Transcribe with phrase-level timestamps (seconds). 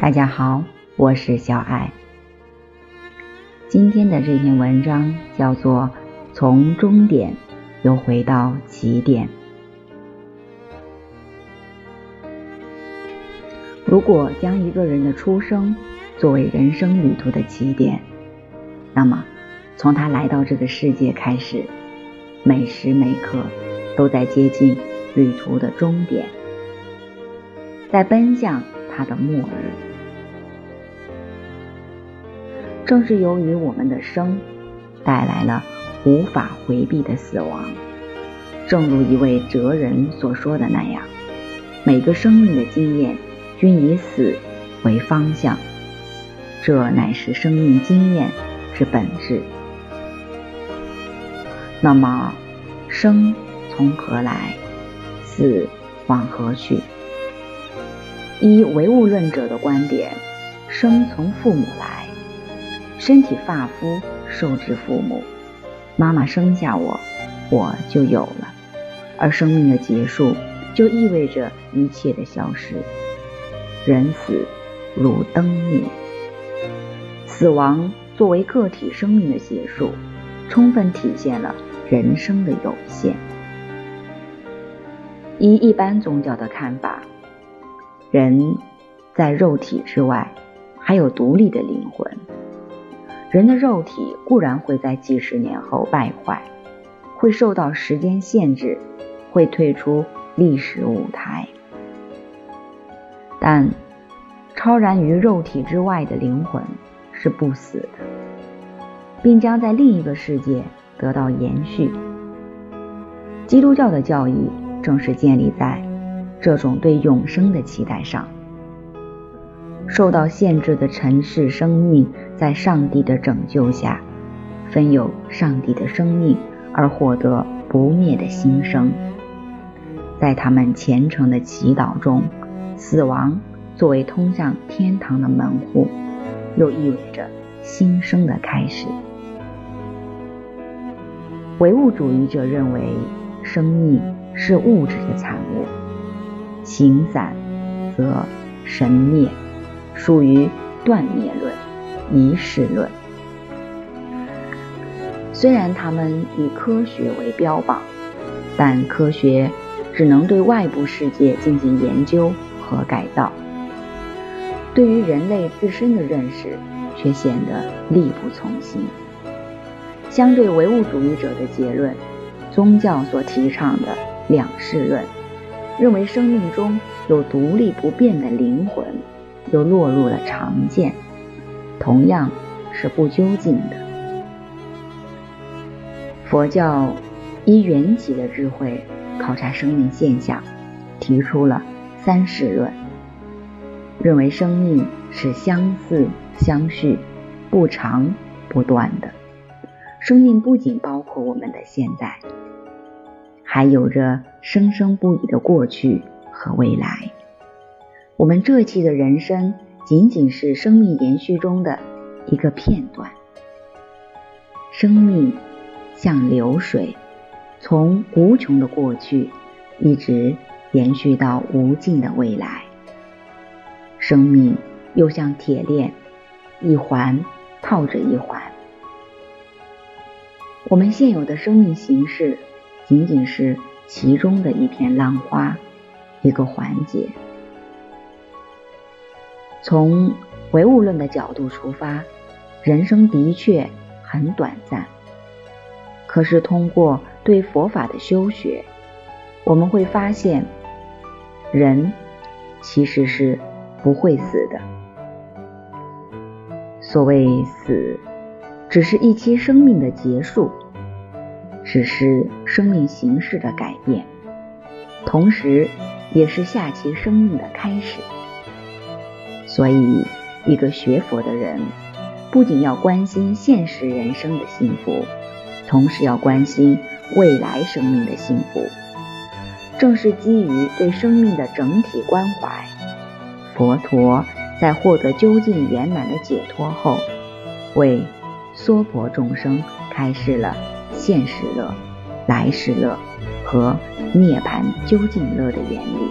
[0.00, 0.64] 大家好，
[0.96, 1.92] 我是小爱。
[3.68, 5.90] 今天的这篇文章叫做
[6.34, 7.36] 《从终点
[7.82, 9.28] 又回到起点》。
[13.84, 15.76] 如果将一个人的出生
[16.16, 18.00] 作为人生旅途的起点，
[18.94, 19.22] 那么
[19.76, 21.62] 从他来到这个世界开始，
[22.42, 23.44] 每时每刻
[23.98, 24.78] 都在接近
[25.14, 26.24] 旅途的终点，
[27.92, 28.62] 在奔向
[28.96, 29.89] 他的末日。
[32.86, 34.38] 正是由于我们的生，
[35.04, 35.62] 带来了
[36.04, 37.70] 无法回避的死亡。
[38.66, 41.02] 正如一位哲人所说的那样，
[41.84, 43.16] 每个生命的经验
[43.58, 44.36] 均以死
[44.82, 45.56] 为方向，
[46.62, 48.28] 这乃是生命经验
[48.74, 49.40] 之本质。
[51.80, 52.34] 那么，
[52.88, 53.34] 生
[53.70, 54.54] 从何来？
[55.24, 55.66] 死
[56.06, 56.80] 往何去？
[58.40, 60.12] 依唯物论者的观点，
[60.68, 62.09] 生从父母来。
[63.00, 63.98] 身体发肤
[64.28, 65.22] 受之父母，
[65.96, 67.00] 妈妈生下我，
[67.50, 68.52] 我就有了。
[69.16, 70.34] 而生命的结束，
[70.74, 72.74] 就意味着一切的消失。
[73.86, 74.46] 人死
[74.94, 75.80] 如灯灭，
[77.26, 79.92] 死亡作为个体生命的结束，
[80.50, 81.54] 充分体现了
[81.88, 83.16] 人生的有限。
[85.38, 87.00] 依一般宗教的看法，
[88.10, 88.54] 人
[89.14, 90.30] 在肉体之外，
[90.78, 92.06] 还有独立的灵魂。
[93.30, 96.42] 人的肉体固然会在几十年后败坏，
[97.16, 98.76] 会受到时间限制，
[99.30, 101.46] 会退出历史舞台，
[103.38, 103.70] 但
[104.56, 106.60] 超然于肉体之外的灵魂
[107.12, 108.84] 是不死的，
[109.22, 110.60] 并将在另一个世界
[110.98, 111.88] 得到延续。
[113.46, 114.50] 基督教的教义
[114.82, 115.80] 正是建立在
[116.40, 118.26] 这种对永生的期待上。
[119.86, 124.00] 受到限制的尘世生命，在上帝的拯救下，
[124.70, 126.36] 分有上帝的生命，
[126.72, 128.92] 而获得不灭的新生。
[130.20, 132.22] 在他们虔诚的祈祷中，
[132.76, 133.40] 死亡
[133.74, 135.88] 作为通向天堂的门户，
[136.56, 137.26] 又意味着
[137.62, 138.86] 新生的开始。
[141.58, 142.80] 唯物主义者认为，
[143.42, 144.00] 生命
[144.34, 145.64] 是物质的产物，
[146.62, 147.34] 形散
[147.96, 148.24] 则
[148.64, 149.28] 神灭。
[150.02, 150.48] 属于
[150.82, 151.52] 断灭论、
[152.10, 152.88] 遗失论。
[155.34, 157.82] 虽然他们以科学为标榜，
[158.56, 159.50] 但科学
[159.94, 163.30] 只能对外部世界进行研究和改造，
[164.74, 166.58] 对于人类自身的认识
[166.96, 168.80] 却显得力不从心。
[170.08, 171.94] 相对唯物主义者的结论，
[172.50, 173.88] 宗教所提倡的
[174.28, 175.04] 两世论，
[175.78, 178.82] 认为生命中有独立不变的灵魂。
[179.52, 180.92] 又落入了常见，
[181.78, 182.30] 同样
[182.72, 183.76] 是不究竟的。
[186.24, 186.94] 佛教
[187.44, 188.84] 依缘起的智慧
[189.18, 190.42] 考察生命现象，
[191.00, 191.62] 提出了
[191.98, 192.72] 三世论，
[194.00, 196.06] 认为生命是相似
[196.36, 196.98] 相续、
[197.50, 198.14] 不长
[198.48, 199.10] 不断的。
[199.98, 202.14] 生命不仅包括我们的现在，
[203.42, 207.10] 还有着生生不已的过去和未来。
[208.20, 209.54] 我们这期的人生
[209.86, 211.78] 仅仅是生命延续中的
[212.26, 213.10] 一个片段。
[214.72, 215.32] 生命
[215.96, 216.94] 像流水，
[217.60, 219.30] 从无穷的过去
[219.78, 220.36] 一直
[220.72, 222.64] 延续到无尽的未来。
[223.98, 224.54] 生命
[224.94, 225.94] 又像铁链，
[226.60, 227.24] 一环
[227.62, 228.42] 套着一环。
[230.68, 232.36] 我们现有的生命形式
[232.86, 233.56] 仅仅是
[233.86, 235.56] 其中的一片浪花，
[236.20, 237.08] 一个环节。
[239.62, 240.12] 从
[240.52, 242.02] 唯物论的角度出发，
[242.62, 243.68] 人生的确
[244.02, 244.86] 很短暂。
[246.06, 248.64] 可是通过对佛法的修学，
[249.44, 250.44] 我们会发现，
[251.52, 251.92] 人
[252.60, 253.38] 其实是
[253.82, 254.60] 不会死的。
[256.80, 258.00] 所谓死，
[258.68, 260.50] 只是一期生命的结束，
[261.64, 264.04] 只是生命形式的改变，
[265.06, 265.68] 同时
[266.12, 268.00] 也是下期生命的开始。
[269.60, 270.06] 所以，
[270.46, 271.60] 一个学佛的人，
[272.30, 275.04] 不仅要关心现实人生的幸福，
[275.68, 276.78] 同时要关心
[277.14, 278.66] 未来生命的幸福。
[279.78, 282.64] 正是基于对生命的整体关怀，
[283.54, 284.24] 佛陀
[284.58, 286.96] 在获得究竟圆满的解脱后，
[287.74, 288.02] 为
[288.54, 290.56] 娑婆众生开示了
[290.96, 291.74] 现世乐、
[292.26, 292.98] 来世乐
[293.44, 293.76] 和
[294.14, 296.08] 涅槃究竟乐的原理。